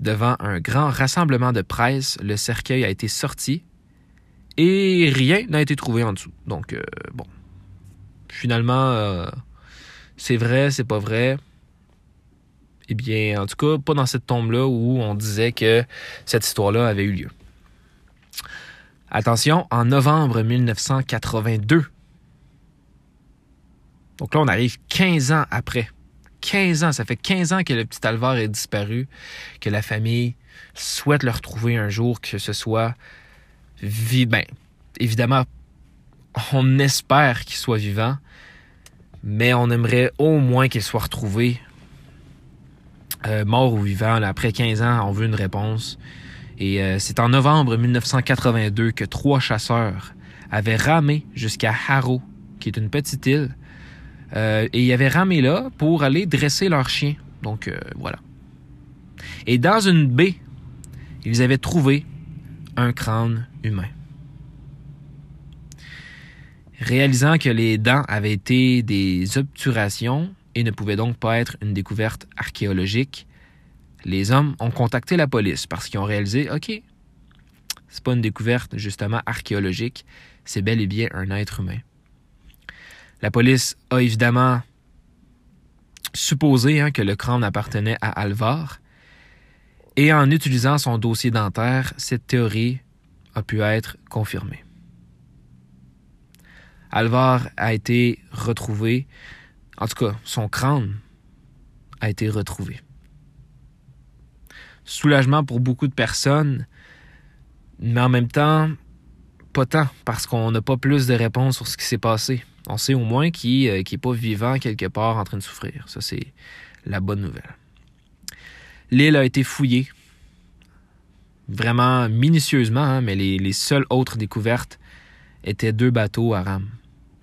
[0.00, 3.62] Devant un grand rassemblement de presse, le cercueil a été sorti
[4.56, 6.32] et rien n'a été trouvé en dessous.
[6.46, 6.82] Donc, euh,
[7.14, 7.26] bon.
[8.28, 9.26] Finalement, euh,
[10.16, 11.38] c'est vrai, c'est pas vrai.
[12.88, 15.84] Eh bien, en tout cas, pas dans cette tombe-là où on disait que
[16.24, 17.28] cette histoire-là avait eu lieu.
[19.18, 21.86] Attention, en novembre 1982.
[24.18, 25.88] Donc là, on arrive 15 ans après.
[26.42, 29.08] 15 ans, ça fait 15 ans que le petit Alvar est disparu,
[29.62, 30.34] que la famille
[30.74, 32.94] souhaite le retrouver un jour, que ce soit
[33.82, 34.44] ben,
[35.00, 35.44] évidemment,
[36.52, 38.18] on espère qu'il soit vivant,
[39.24, 41.58] mais on aimerait au moins qu'il soit retrouvé,
[43.24, 44.22] euh, mort ou vivant.
[44.22, 45.98] après 15 ans, on veut une réponse.
[46.58, 50.14] Et euh, c'est en novembre 1982 que trois chasseurs
[50.50, 52.22] avaient ramé jusqu'à Haro,
[52.60, 53.54] qui est une petite île.
[54.34, 57.14] Euh, et ils avaient ramé là pour aller dresser leurs chiens.
[57.42, 58.18] Donc euh, voilà.
[59.46, 60.36] Et dans une baie,
[61.24, 62.06] ils avaient trouvé
[62.76, 63.88] un crâne humain.
[66.80, 71.72] Réalisant que les dents avaient été des obturations et ne pouvaient donc pas être une
[71.72, 73.26] découverte archéologique,
[74.06, 76.70] les hommes ont contacté la police parce qu'ils ont réalisé, OK,
[77.88, 80.06] c'est pas une découverte justement archéologique,
[80.44, 81.78] c'est bel et bien un être humain.
[83.20, 84.62] La police a évidemment
[86.14, 88.78] supposé hein, que le crâne appartenait à Alvar,
[89.96, 92.78] et en utilisant son dossier dentaire, cette théorie
[93.34, 94.62] a pu être confirmée.
[96.92, 99.08] Alvar a été retrouvé,
[99.78, 100.94] en tout cas, son crâne
[102.00, 102.80] a été retrouvé
[104.86, 106.66] soulagement pour beaucoup de personnes,
[107.78, 108.70] mais en même temps,
[109.52, 112.42] pas tant, parce qu'on n'a pas plus de réponses sur ce qui s'est passé.
[112.68, 115.84] On sait au moins qu'il n'est euh, pas vivant quelque part en train de souffrir.
[115.88, 116.32] Ça, c'est
[116.86, 117.54] la bonne nouvelle.
[118.90, 119.88] L'île a été fouillée,
[121.48, 124.78] vraiment minutieusement, hein, mais les, les, seules autres découvertes
[125.44, 126.68] étaient deux bateaux à rame.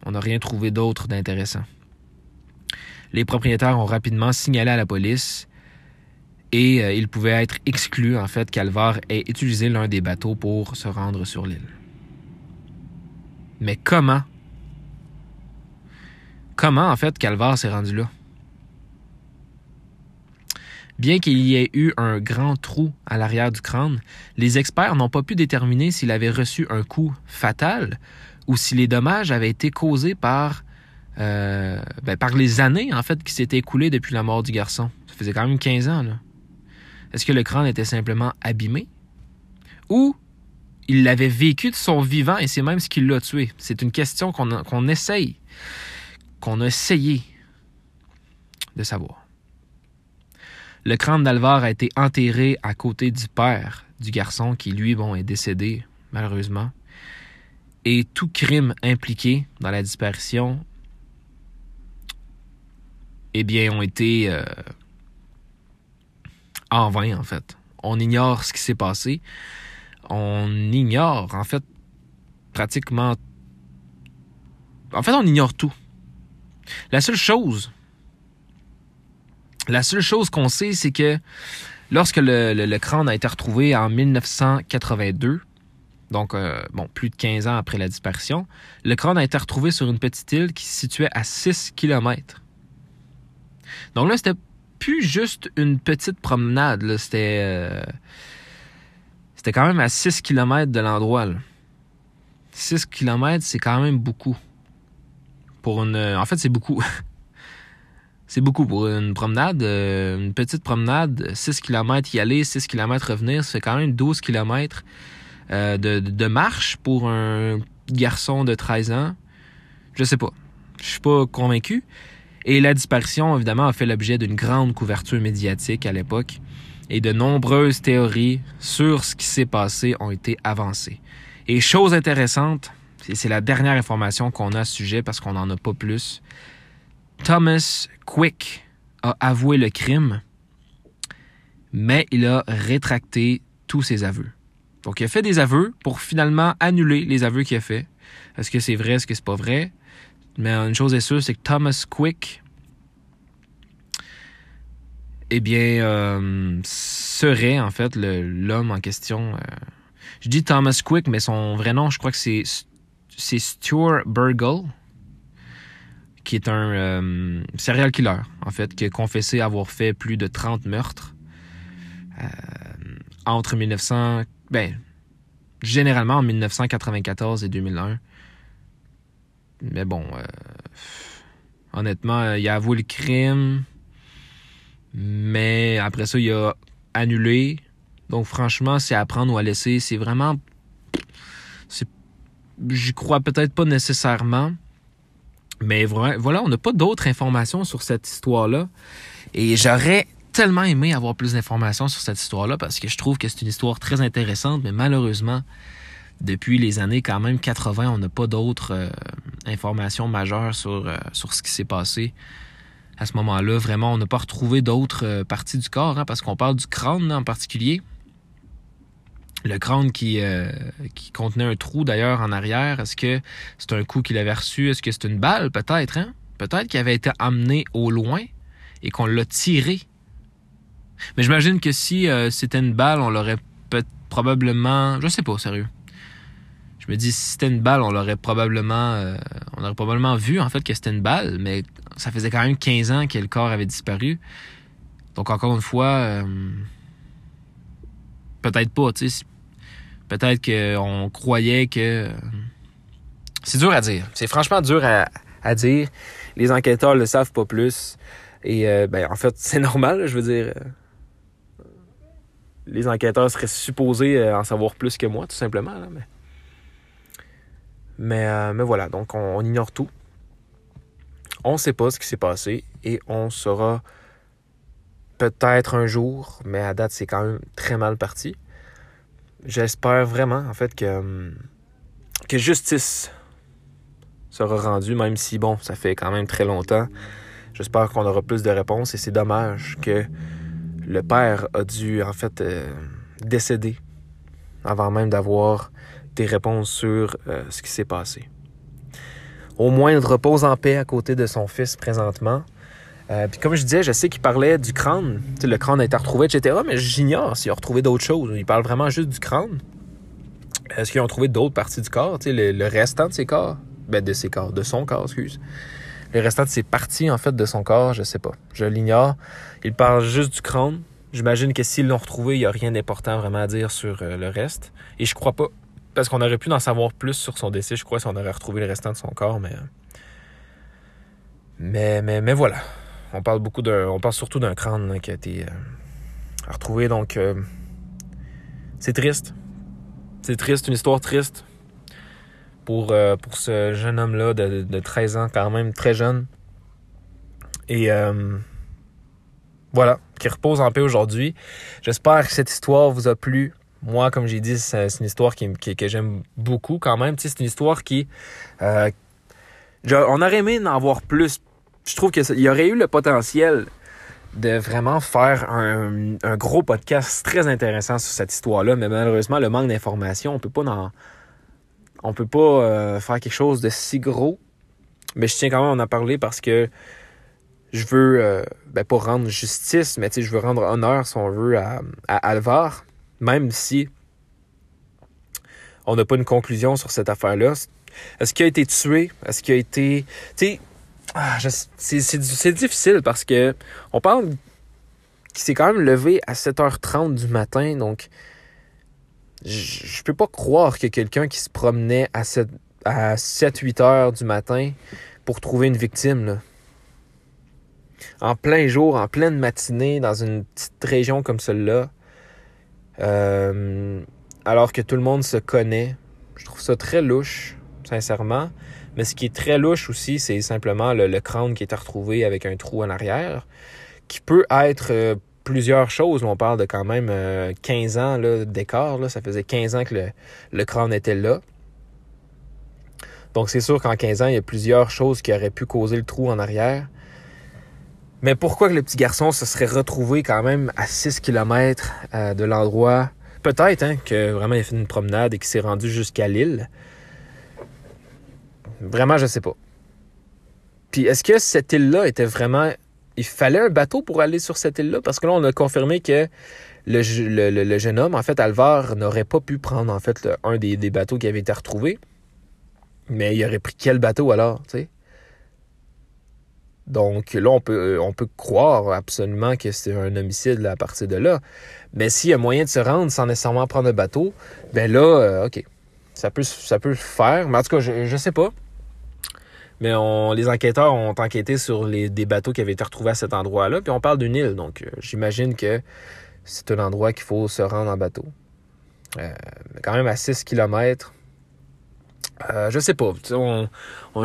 [0.05, 1.63] On n'a rien trouvé d'autre d'intéressant.
[3.13, 5.47] Les propriétaires ont rapidement signalé à la police
[6.53, 10.77] et euh, il pouvait être exclu en fait qu'Alvar ait utilisé l'un des bateaux pour
[10.77, 11.67] se rendre sur l'île.
[13.59, 14.21] Mais comment?
[16.55, 18.09] Comment en fait qu'Alvar s'est rendu là?
[20.99, 23.99] Bien qu'il y ait eu un grand trou à l'arrière du crâne,
[24.37, 27.97] les experts n'ont pas pu déterminer s'il avait reçu un coup fatal
[28.45, 30.63] ou si les dommages avaient été causés par,
[31.17, 34.91] euh, ben, par les années en fait qui s'étaient écoulées depuis la mort du garçon.
[35.07, 36.03] Ça faisait quand même 15 ans.
[36.03, 36.19] Là.
[37.13, 38.87] Est-ce que le crâne était simplement abîmé?
[39.89, 40.15] Ou
[40.87, 43.51] il l'avait vécu de son vivant et c'est même ce qui l'a tué?
[43.57, 45.37] C'est une question qu'on essaye,
[46.39, 47.21] qu'on a essayé
[48.75, 49.25] de savoir.
[50.85, 55.15] Le crâne d'Alvar a été enterré à côté du père du garçon qui, lui, bon,
[55.15, 56.71] est décédé, malheureusement.
[57.85, 60.65] Et tout crime impliqué dans la disparition
[63.33, 64.43] eh bien, ont été euh,
[66.73, 67.57] en vain, en fait.
[67.83, 69.21] On ignore ce qui s'est passé.
[70.09, 71.63] On ignore, en fait,
[72.53, 73.15] pratiquement...
[74.93, 75.73] En fait, on ignore tout.
[76.91, 77.71] La seule chose...
[79.69, 81.17] La seule chose qu'on sait, c'est que
[81.89, 85.39] lorsque le, crâne a été retrouvé en 1982,
[86.11, 88.45] donc euh, bon, plus de 15 ans après la disparition,
[88.83, 92.41] le crâne a été retrouvé sur une petite île qui se situait à 6 km.
[93.95, 94.33] Donc là, c'était
[94.83, 96.97] plus juste une petite promenade.
[96.97, 97.83] C'était, euh,
[99.35, 101.27] c'était quand même à 6 km de l'endroit.
[102.51, 104.35] 6 km, c'est quand même beaucoup.
[105.61, 105.95] Pour une.
[105.95, 106.83] En fait, c'est beaucoup.
[108.27, 109.63] c'est beaucoup pour une promenade.
[109.63, 113.93] Euh, une petite promenade, 6 km y aller, 6 km revenir, ça fait quand même
[113.93, 114.83] 12 km
[115.51, 119.15] euh, de, de, marche pour un garçon de 13 ans.
[119.93, 120.31] Je sais pas.
[120.81, 121.85] Je suis pas convaincu.
[122.45, 126.39] Et la disparition, évidemment, a fait l'objet d'une grande couverture médiatique à l'époque
[126.89, 130.99] et de nombreuses théories sur ce qui s'est passé ont été avancées.
[131.47, 135.49] Et chose intéressante, c'est la dernière information qu'on a à ce sujet parce qu'on n'en
[135.49, 136.21] a pas plus.
[137.23, 138.65] Thomas Quick
[139.01, 140.21] a avoué le crime,
[141.71, 144.29] mais il a rétracté tous ses aveux.
[144.83, 147.87] Donc, il a fait des aveux pour finalement annuler les aveux qu'il a fait.
[148.37, 149.71] Est-ce que c'est vrai, est-ce que c'est pas vrai?
[150.37, 152.43] Mais une chose est sûre, c'est que Thomas Quick,
[155.29, 159.33] eh bien, euh, serait en fait l'homme en question.
[159.33, 159.39] Euh,
[160.21, 162.43] je dis Thomas Quick, mais son vrai nom, je crois que c'est
[163.39, 164.67] Stuart Burgle,
[166.23, 170.27] qui est un euh, serial killer, en fait, qui a confessé avoir fait plus de
[170.27, 171.15] 30 meurtres
[173.25, 174.79] entre 1900, ben,
[175.63, 177.99] généralement en 1994 et 2001.
[179.63, 180.23] Mais bon, euh,
[181.71, 183.63] honnêtement, euh, il a avoué le crime,
[184.93, 186.55] mais après ça, il a
[186.93, 187.57] annulé.
[188.09, 189.79] Donc franchement, c'est à prendre ou à laisser.
[189.79, 190.35] C'est vraiment...
[192.69, 194.51] J'y crois peut-être pas nécessairement.
[195.61, 198.67] Mais voilà, on n'a pas d'autres informations sur cette histoire-là.
[199.33, 203.27] Et j'aurais tellement aimé avoir plus d'informations sur cette histoire-là parce que je trouve que
[203.27, 205.41] c'est une histoire très intéressante, mais malheureusement,
[206.23, 208.89] depuis les années quand même 80, on n'a pas d'autres euh,
[209.45, 212.13] informations majeures sur, euh, sur ce qui s'est passé
[212.97, 213.57] à ce moment-là.
[213.57, 216.65] Vraiment, on n'a pas retrouvé d'autres euh, parties du corps, hein, parce qu'on parle du
[216.65, 217.81] crâne en particulier.
[219.45, 220.21] Le crâne qui,
[220.95, 222.79] qui contenait un trou d'ailleurs en arrière.
[222.79, 223.19] Est-ce que
[223.57, 224.69] c'est un coup qu'il avait reçu?
[224.69, 225.51] Est-ce que c'est une balle?
[225.51, 226.13] Peut-être, hein?
[226.37, 228.21] Peut-être qu'il avait été amené au loin
[228.83, 229.81] et qu'on l'a tiré.
[231.17, 233.35] Mais j'imagine que si c'était une balle, on l'aurait
[234.07, 235.01] probablement.
[235.01, 235.67] Je sais pas, sérieux
[236.85, 239.15] je me dis si c'était une balle, on l'aurait probablement euh,
[239.55, 241.63] on aurait probablement vu en fait que c'était une balle, mais
[241.95, 244.19] ça faisait quand même 15 ans que le corps avait disparu.
[245.15, 246.23] Donc encore une fois euh,
[248.41, 249.23] peut-être pas, tu sais
[250.09, 252.09] peut-être qu'on croyait que
[253.43, 254.05] c'est dur à dire.
[254.13, 255.87] C'est franchement dur à, dire.
[256.35, 257.97] Les enquêteurs le savent pas plus
[258.43, 260.53] et euh, ben en fait, c'est normal, je veux dire
[262.65, 265.73] les enquêteurs seraient supposés en savoir plus que moi, tout simplement.
[265.91, 266.01] mais...
[267.97, 269.89] Mais, euh, mais voilà, donc on, ignore tout.
[271.43, 273.83] On ne sait pas ce qui s'est passé et on saura
[275.17, 278.35] peut-être un jour, mais à date, c'est quand même très mal parti.
[279.45, 281.35] J'espère vraiment, en fait, que, hum,
[282.27, 283.11] que justice
[284.29, 286.87] sera rendue, même si, bon, ça fait quand même très longtemps.
[287.53, 290.05] J'espère qu'on aura plus de réponses et c'est dommage que
[290.87, 292.73] le père a dû, en fait, euh,
[293.21, 293.77] décéder
[294.63, 295.71] avant même d'avoir
[296.15, 298.29] des réponses sur euh, ce qui s'est passé.
[299.57, 302.43] Au moins, il repose en paix à côté de son fils présentement.
[303.11, 305.21] Euh, puis comme je disais, je sais qu'il parlait du crâne.
[305.43, 306.57] le crâne a été retrouvé, etc.
[306.65, 308.31] Mais j'ignore s'il a retrouvé d'autres choses.
[308.35, 309.59] Il parle vraiment juste du crâne.
[310.77, 312.17] Est-ce qu'ils ont trouvé d'autres parties du corps?
[312.25, 313.57] Le, le, restant de ses corps?
[313.87, 315.39] Ben, de ses corps, de son corps, excuse.
[316.13, 318.31] Le restant de ses parties, en fait, de son corps, je sais pas.
[318.53, 319.15] Je l'ignore.
[319.63, 320.81] Il parle juste du crâne.
[321.11, 324.17] J'imagine que s'ils l'ont retrouvé, il n'y a rien d'important vraiment à dire sur euh,
[324.17, 324.73] le reste.
[324.97, 325.47] Et je crois pas
[325.93, 328.31] parce qu'on aurait pu en savoir plus sur son décès, je crois, si on aurait
[328.31, 329.55] retrouvé le restant de son corps, mais.
[331.59, 332.57] Mais, mais, voilà.
[333.13, 333.87] On parle beaucoup d'un.
[333.87, 337.15] On parle surtout d'un crâne qui a été euh, retrouvé, donc.
[337.17, 337.35] Euh,
[338.79, 339.33] c'est triste.
[340.23, 341.45] C'est triste, une histoire triste.
[342.65, 346.25] Pour, euh, pour ce jeune homme-là de, de, 13 ans, quand même très jeune.
[347.69, 347.89] Et
[349.73, 351.33] voilà, qui repose en paix aujourd'hui.
[351.81, 353.53] J'espère que cette histoire vous a plu.
[353.83, 357.15] Moi, comme j'ai dit, c'est une histoire qui, que j'aime beaucoup quand même.
[357.17, 358.07] c'est une histoire qui...
[358.61, 358.89] Euh,
[359.91, 361.41] on aurait aimé en avoir plus
[361.85, 363.65] je trouve qu'il y aurait eu le potentiel
[364.35, 369.67] de vraiment faire un, gros podcast très intéressant sur cette histoire-là, mais malheureusement, le manque
[369.67, 370.91] d'informations, on peut pas
[372.05, 374.39] on peut pas euh, faire quelque chose de si gros.
[375.15, 376.67] Mais je tiens quand même à en parler parce que
[377.71, 381.57] je veux, euh, ben pas rendre justice, mais je veux rendre honneur, si on veut,
[381.57, 382.85] à Alvar,
[383.23, 383.87] même si
[385.85, 387.53] on n'a pas une conclusion sur cette affaire-là.
[388.19, 389.11] Est-ce qu'il a été tué?
[389.25, 390.05] Est-ce qu'il a été...
[390.35, 390.59] Tu sais,
[391.15, 391.37] ah,
[391.77, 393.55] c'est difficile parce que
[393.91, 394.29] on parle
[395.33, 398.09] qu'il s'est quand même levé à 7h30 du matin, donc
[399.45, 402.47] je, peux pas croire que quelqu'un qui se promenait à 7,
[402.85, 404.71] à 7-8 heures du matin
[405.25, 406.37] pour trouver une victime, là.
[408.21, 411.89] en plein jour, en pleine matinée, dans une petite région comme celle-là,
[412.99, 414.01] euh,
[414.45, 415.95] alors que tout le monde se connaît,
[416.35, 418.49] je trouve ça très louche, sincèrement.
[418.95, 422.45] Mais ce qui est très louche aussi, c'est simplement le, crâne qui est retrouvé avec
[422.45, 423.47] un trou en arrière,
[424.07, 426.23] qui peut être euh, plusieurs choses.
[426.23, 427.07] On parle de quand même
[427.61, 428.99] 15 euh, ans d'écart.
[429.09, 430.09] Ça faisait 15 ans que le,
[430.51, 431.39] le crâne était là.
[433.33, 435.95] Donc c'est sûr qu'en 15 ans, il y a plusieurs choses qui auraient pu causer
[435.95, 436.87] le trou en arrière.
[438.23, 442.33] Mais pourquoi que le petit garçon se serait retrouvé quand même à 6 km euh,
[442.33, 443.11] de l'endroit?
[443.43, 446.69] Peut-être hein, que vraiment il a fait une promenade et qu'il s'est rendu jusqu'à l'île.
[448.79, 449.55] Vraiment, je sais pas.
[450.91, 452.71] Puis est-ce que cette île-là était vraiment.
[453.17, 455.01] Il fallait un bateau pour aller sur cette île-là?
[455.01, 456.27] Parce que là, on a confirmé que
[456.87, 457.01] le,
[457.77, 461.27] jeune homme, en fait, Alvar, n'aurait pas pu prendre, en fait, un des, bateaux qui
[461.27, 461.99] avait été retrouvé.
[463.09, 464.63] Mais il aurait pris quel bateau alors?
[466.87, 471.15] Donc là, on peut, on peut croire absolument que c'est un homicide à partir de
[471.15, 471.39] là.
[471.93, 474.33] Mais s'il y a moyen de se rendre sans nécessairement prendre un bateau,
[474.73, 475.63] ben là, euh, OK.
[476.13, 477.47] Ça peut, ça faire.
[477.47, 478.49] Mais en tout cas, je, je sais pas.
[479.79, 483.33] Mais on, les enquêteurs ont enquêté sur des bateaux qui avaient été retrouvés à cet
[483.33, 483.81] endroit-là.
[483.81, 485.81] Puis on parle d'une île, donc euh, j'imagine que
[486.45, 488.25] c'est un endroit qu'il faut se rendre en bateau.
[489.19, 489.33] Euh,
[489.81, 491.13] quand même à 6 km.
[492.49, 493.13] Euh, je sais pas.
[493.31, 493.67] On,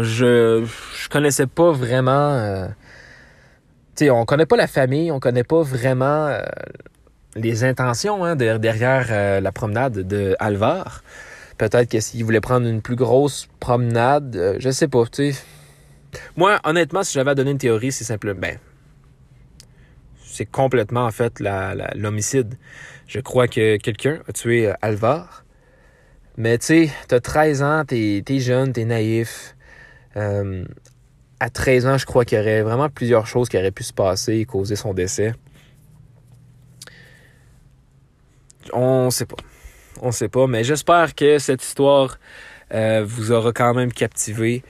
[0.03, 0.65] je,
[0.97, 2.33] je connaissais pas vraiment.
[2.33, 2.69] Euh,
[3.95, 6.39] sais, on connaît pas la famille, on connaît pas vraiment
[7.37, 11.03] les intentions hein, derrière la promenade de Alvar.
[11.59, 15.35] Peut-être que s'il voulait prendre une plus grosse promenade, euh, je sais pas, tu.
[16.37, 18.59] Moi, honnêtement, si j'avais à donner une théorie, c'est simplement, ben,
[20.25, 21.41] c'est complètement, en fait,
[21.97, 22.55] l'homicide.
[23.09, 25.45] Je crois que quelqu'un a tué euh, Alvar.
[26.39, 29.55] Mais tu sais, t'as 13 ans, t'es es jeune, t'es naïf.
[30.17, 30.65] Euh,
[31.39, 33.93] à 13 ans, je crois qu'il y aurait vraiment plusieurs choses qui auraient pu se
[33.93, 35.35] passer et causer son décès.
[38.73, 39.37] On sait pas
[40.03, 40.47] on sait pas.
[40.47, 42.19] Mais j'espère que cette histoire
[42.75, 44.63] euh, vous aura quand même captivé.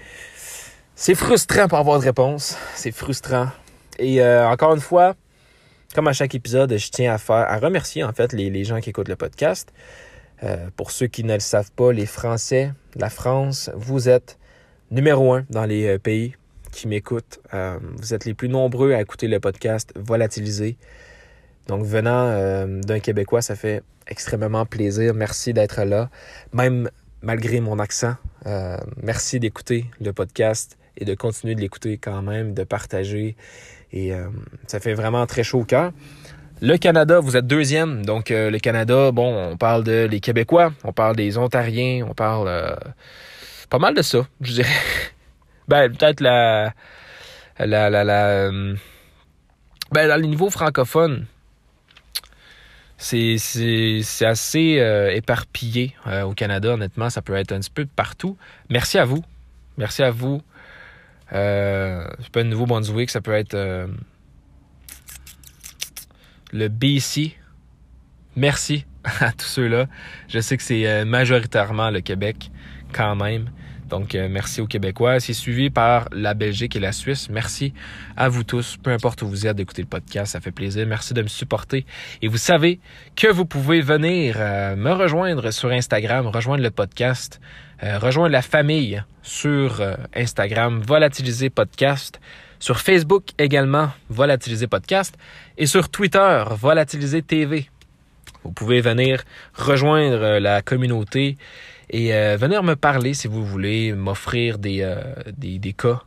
[0.94, 2.57] C'est frustrant pour avoir de réponse.
[2.74, 3.48] C'est frustrant.
[3.98, 5.14] Et euh, encore une fois,
[5.94, 8.90] comme à chaque épisode, je tiens à faire, à remercier en fait les, gens qui
[8.90, 9.72] écoutent le podcast.
[10.42, 14.38] Euh, pour ceux qui ne le savent pas, les Français, la France, vous êtes
[14.90, 16.35] numéro un dans les pays
[16.72, 17.40] qui m'écoutent.
[17.96, 20.77] vous êtes les plus nombreux à écouter le podcast Volatiliser.
[21.66, 25.14] Donc venant d'un Québécois, ça fait extrêmement plaisir.
[25.14, 26.11] Merci d'être là,
[26.53, 26.90] même
[27.22, 28.14] malgré mon accent.
[28.46, 33.37] Euh, merci d'écouter le podcast et de continuer de l'écouter quand même, de partager.
[33.92, 34.29] Et euh,
[34.66, 35.92] ça fait vraiment très chaud au cœur.
[36.60, 38.04] Le Canada, vous êtes deuxième.
[38.04, 42.76] Donc euh, le Canada, bon, on parle de Québécois, on parle des Ontariens, on parle
[43.70, 44.68] pas mal de ça, je dirais.
[45.68, 46.72] ben peut-être la
[47.58, 48.50] la la, la
[49.92, 51.26] ben dans les niveaux francophones,
[52.98, 57.10] c'est, c'est, assez euh, éparpillé euh, au Canada, honnêtement.
[57.10, 58.36] Ça peut être un petit peu partout.
[58.68, 59.24] Merci à vous.
[59.76, 60.42] Merci à vous.
[61.32, 63.86] Euh, c'est pas un nouveau Brunswick, ça peut être euh,
[66.52, 67.34] le BC.
[68.37, 68.84] Merci
[69.20, 69.87] à tous ceux-là.
[70.28, 72.50] Je sais que c'est majoritairement le Québec
[72.92, 73.50] quand même.
[73.88, 75.18] Donc, euh, merci aux Québécois.
[75.18, 77.30] C'est suivi par la Belgique et la Suisse.
[77.30, 77.72] Merci
[78.16, 80.32] à vous tous, peu importe où vous êtes, d'écouter le podcast.
[80.32, 80.86] Ça fait plaisir.
[80.86, 81.86] Merci de me supporter.
[82.20, 82.80] Et vous savez
[83.16, 87.40] que vous pouvez venir euh, me rejoindre sur Instagram, rejoindre le podcast,
[87.82, 89.82] euh, rejoindre la famille sur
[90.14, 92.20] Instagram, Volatiliser Podcast.
[92.61, 95.16] Sur Facebook également, Volatiliser Podcast.
[95.61, 97.68] Et sur Twitter, Volatiliser TV.
[98.44, 101.36] Vous pouvez venir rejoindre la communauté
[101.90, 105.02] et euh, venir me parler si vous voulez, m'offrir des, euh,
[105.36, 106.02] des, cas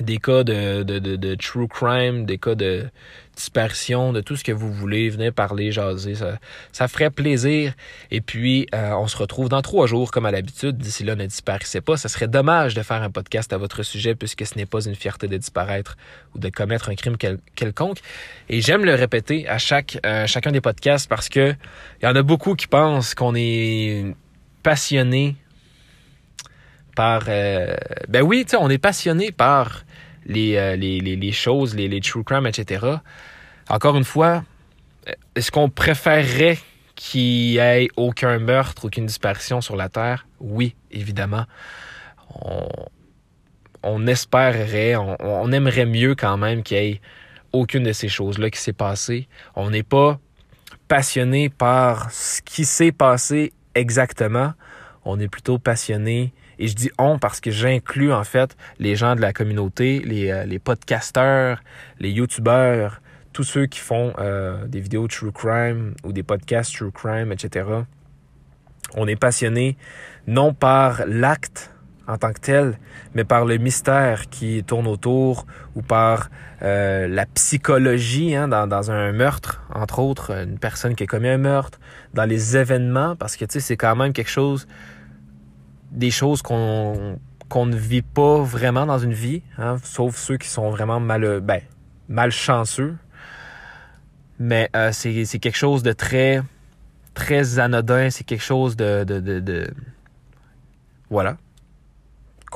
[0.00, 2.86] des cas de, de, de, true crime, des cas de
[3.34, 6.38] disparition, de tout ce que vous voulez, venez parler, jaser, ça,
[6.72, 7.74] ça ferait plaisir.
[8.10, 10.78] Et puis, euh, on se retrouve dans trois jours, comme à l'habitude.
[10.78, 11.96] D'ici là, ne disparaissez pas.
[11.96, 14.94] Ça serait dommage de faire un podcast à votre sujet, puisque ce n'est pas une
[14.94, 15.96] fierté de disparaître
[16.34, 17.16] ou de commettre un crime
[17.54, 17.98] quelconque.
[18.48, 21.54] Et j'aime le répéter à chaque euh, chacun des podcasts parce que
[22.00, 24.14] il y en a beaucoup qui pensent qu'on est
[24.62, 25.36] passionné
[26.96, 27.24] par...
[27.28, 27.76] Euh,
[28.08, 29.84] ben oui, on est passionné par
[30.28, 32.86] euh, les, les, les, choses, les, les true crime, etc.
[33.68, 34.44] Encore une fois,
[35.34, 36.58] est-ce qu'on préférerait
[36.94, 40.26] qu'il n'y ait aucun meurtre, aucune disparition sur la Terre?
[40.40, 41.44] Oui, évidemment.
[42.34, 42.68] On,
[43.82, 47.00] on espérerait, on, on, aimerait mieux quand même qu'il n'y ait
[47.52, 49.28] aucune de ces choses-là qui s'est passée.
[49.54, 50.18] On n'est pas
[50.88, 54.52] passionné par ce qui s'est passé exactement.
[55.04, 59.14] On est plutôt passionné et je dis on parce que j'inclus en fait les gens
[59.14, 61.62] de la communauté, les, euh, les podcasteurs,
[61.98, 63.00] les youtubeurs,
[63.32, 67.68] tous ceux qui font euh, des vidéos true crime ou des podcasts true crime, etc.
[68.94, 69.76] On est passionné
[70.26, 71.70] non par l'acte
[72.08, 72.78] en tant que tel,
[73.14, 75.44] mais par le mystère qui tourne autour
[75.74, 76.30] ou par
[76.62, 81.28] euh, la psychologie hein, dans, dans, un meurtre, entre autres, une personne qui a commis
[81.28, 81.80] un meurtre,
[82.14, 84.66] dans les événements, parce que tu sais, c'est quand même quelque chose
[85.90, 87.18] des choses qu'on
[87.54, 91.60] ne vit pas vraiment dans une vie, hein, sauf ceux qui sont vraiment mal, ben,
[92.08, 92.96] malchanceux.
[94.38, 96.42] Mais euh, c'est quelque chose de très,
[97.14, 99.70] très anodin, c'est quelque chose de, de
[101.08, 101.36] voilà,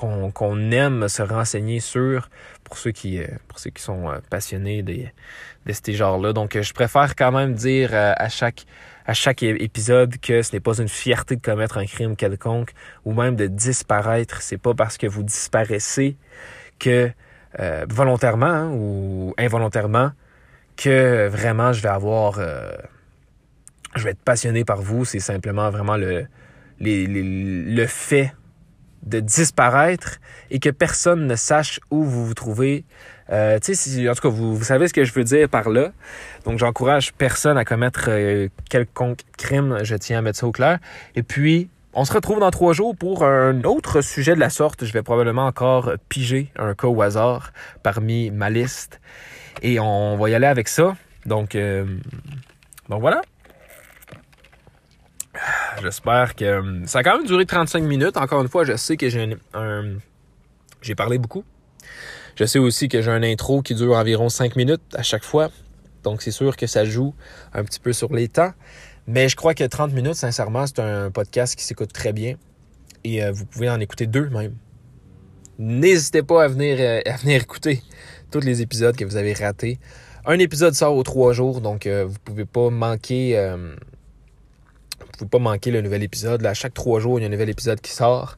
[0.01, 2.29] qu'on aime se renseigner sur
[2.65, 5.05] pour ceux qui, euh, pour ceux qui sont euh, passionnés de,
[5.67, 6.33] de ces genres-là.
[6.33, 8.65] Donc, je préfère quand même dire à chaque
[9.11, 12.71] à chaque épisode que ce n'est pas une fierté de commettre un crime quelconque
[13.05, 14.41] ou même de disparaître.
[14.41, 16.17] C'est pas parce que vous disparaissez
[16.79, 17.11] que
[17.59, 20.13] euh, volontairement hein, ou involontairement
[20.77, 22.71] que vraiment je vais avoir euh,
[23.97, 25.05] je vais être passionné par vous.
[25.05, 26.27] C'est simplement vraiment le,
[26.79, 28.33] le fait
[29.03, 30.19] de disparaître
[30.51, 32.85] et que personne ne sache où vous vous trouvez.
[33.31, 35.93] Euh, en tout cas, vous, vous, savez ce que je veux dire par là.
[36.45, 39.79] Donc, j'encourage personne à commettre euh, quelconque crime.
[39.83, 40.79] Je tiens à mettre ça au clair.
[41.15, 44.85] Et puis, on se retrouve dans trois jours pour un autre sujet de la sorte.
[44.85, 49.01] Je vais probablement encore piger un cas au hasard parmi ma liste.
[49.63, 50.97] Et on va y aller avec ça.
[51.27, 51.85] Donc, euh,
[52.89, 53.23] donc voilà.
[55.83, 58.17] J'espère que euh, ça a quand même duré 35 minutes.
[58.17, 59.99] Encore une fois, je sais que j'ai un,
[60.83, 61.45] j'ai parlé beaucoup.
[62.37, 65.51] Je sais aussi que j'ai un intro qui dure environ 5 minutes à chaque fois.
[66.03, 67.15] Donc c'est sûr que ça joue
[67.53, 68.53] un petit peu sur les temps.
[69.07, 72.37] Mais je crois que 30 minutes, sincèrement, c'est un podcast qui s'écoute très bien.
[73.05, 74.55] Et euh, vous pouvez en écouter deux même.
[75.59, 77.83] N'hésitez pas à venir, euh, à venir écouter
[78.31, 79.79] tous les épisodes que vous avez ratés.
[80.27, 83.55] Un épisode sort aux trois jours, donc vous pouvez pas manquer
[85.19, 86.45] pouvez pas manquer le nouvel épisode.
[86.45, 88.37] à chaque trois jours, il y a un nouvel épisode qui sort.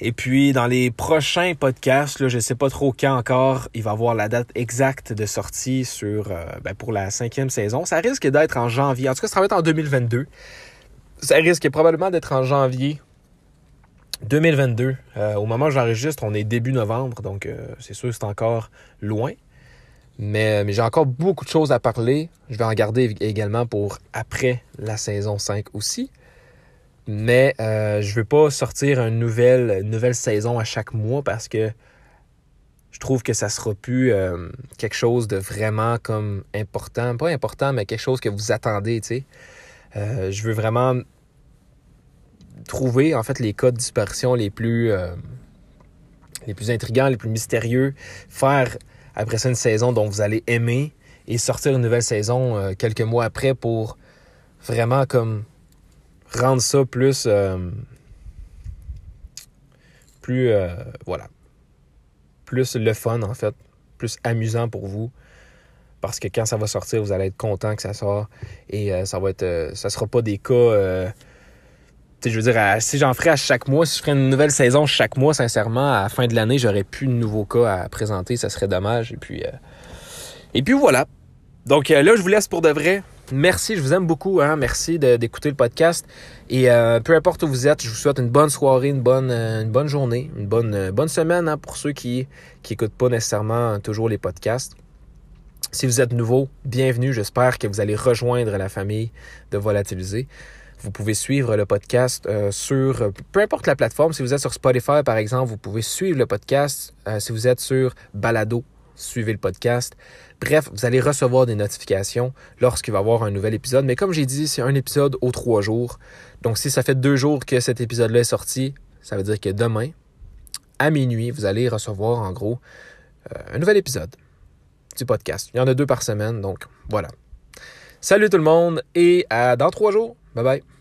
[0.00, 3.82] Et puis, dans les prochains podcasts, là, je ne sais pas trop quand encore, il
[3.82, 6.22] va avoir la date exacte de sortie euh,
[6.62, 7.84] ben, pour la cinquième saison.
[7.84, 9.08] Ça risque d'être en janvier.
[9.08, 10.26] En tout cas, ça va être en 2022.
[11.22, 13.00] Ça risque probablement d'être en janvier
[14.28, 14.96] 2022.
[15.16, 18.70] Euh, au moment où j'enregistre, on est début novembre, donc euh, c'est sûr c'est encore
[19.00, 19.32] loin.
[20.18, 22.28] Mais, j'ai encore beaucoup de choses à parler.
[22.48, 26.10] Je vais en garder également pour après la saison 5 aussi.
[27.06, 31.70] Mais euh, je ne veux pas sortir une nouvelle, saison à chaque mois parce que
[32.92, 34.48] je trouve que ça sera plus euh,
[34.78, 37.16] quelque chose de vraiment comme important.
[37.16, 39.24] Pas important, mais quelque chose que vous attendez, tu sais.
[39.96, 40.94] Euh, je veux vraiment
[42.68, 44.90] trouver en fait les cas de disparition les plus
[46.46, 47.94] les plus intrigants, les plus mystérieux,
[48.28, 48.76] faire
[49.14, 50.92] après ça une saison dont vous allez aimer
[51.26, 53.96] et sortir une nouvelle saison euh, quelques mois après pour
[54.66, 55.44] vraiment comme
[56.34, 57.70] rendre ça plus euh,
[60.20, 60.74] plus euh,
[61.06, 61.28] voilà.
[62.44, 63.54] Plus le fun en fait.
[63.98, 65.10] Plus amusant pour vous.
[66.00, 68.28] Parce que quand ça va sortir vous allez être content que ça sort.
[68.68, 71.12] Et ça va être ça sera pas des cas
[72.30, 74.86] je veux dire, si j'en ferais à chaque mois, si je ferais une nouvelle saison
[74.86, 78.36] chaque mois, sincèrement, à la fin de l'année, j'aurais plus de nouveaux cas à présenter.
[78.36, 79.12] Ça serait dommage.
[79.12, 79.50] Et puis, euh,
[80.54, 81.06] et puis voilà.
[81.66, 83.02] Donc euh, là, je vous laisse pour de vrai.
[83.32, 84.40] Merci, je vous aime beaucoup.
[84.40, 84.56] Hein?
[84.56, 86.06] Merci d'écouter le podcast.
[86.50, 89.30] Et euh, peu importe où vous êtes, je vous souhaite une bonne soirée, une bonne,
[89.30, 92.28] une bonne journée, une bonne, bonne semaine hein, pour ceux qui
[92.68, 94.76] n'écoutent pas nécessairement toujours les podcasts.
[95.72, 97.12] Si vous êtes nouveau, bienvenue.
[97.12, 99.10] J'espère que vous allez rejoindre la famille
[99.50, 100.28] de Volatiliser.
[100.84, 104.12] Vous pouvez suivre le podcast euh, sur peu importe la plateforme.
[104.12, 106.92] Si vous êtes sur Spotify, par exemple, vous pouvez suivre le podcast.
[107.08, 108.62] Euh, si vous êtes sur Balado,
[108.94, 109.96] suivez le podcast.
[110.42, 113.86] Bref, vous allez recevoir des notifications lorsqu'il va y avoir un nouvel épisode.
[113.86, 115.98] Mais comme j'ai dit, c'est un épisode aux trois jours.
[116.42, 119.48] Donc si ça fait deux jours que cet épisode-là est sorti, ça veut dire que
[119.48, 119.88] demain,
[120.78, 122.58] à minuit, vous allez recevoir en gros
[123.32, 124.14] euh, un nouvel épisode
[124.98, 125.48] du podcast.
[125.54, 127.08] Il y en a deux par semaine, donc voilà.
[128.02, 130.14] Salut tout le monde et à dans trois jours.
[130.34, 130.73] Bye bye.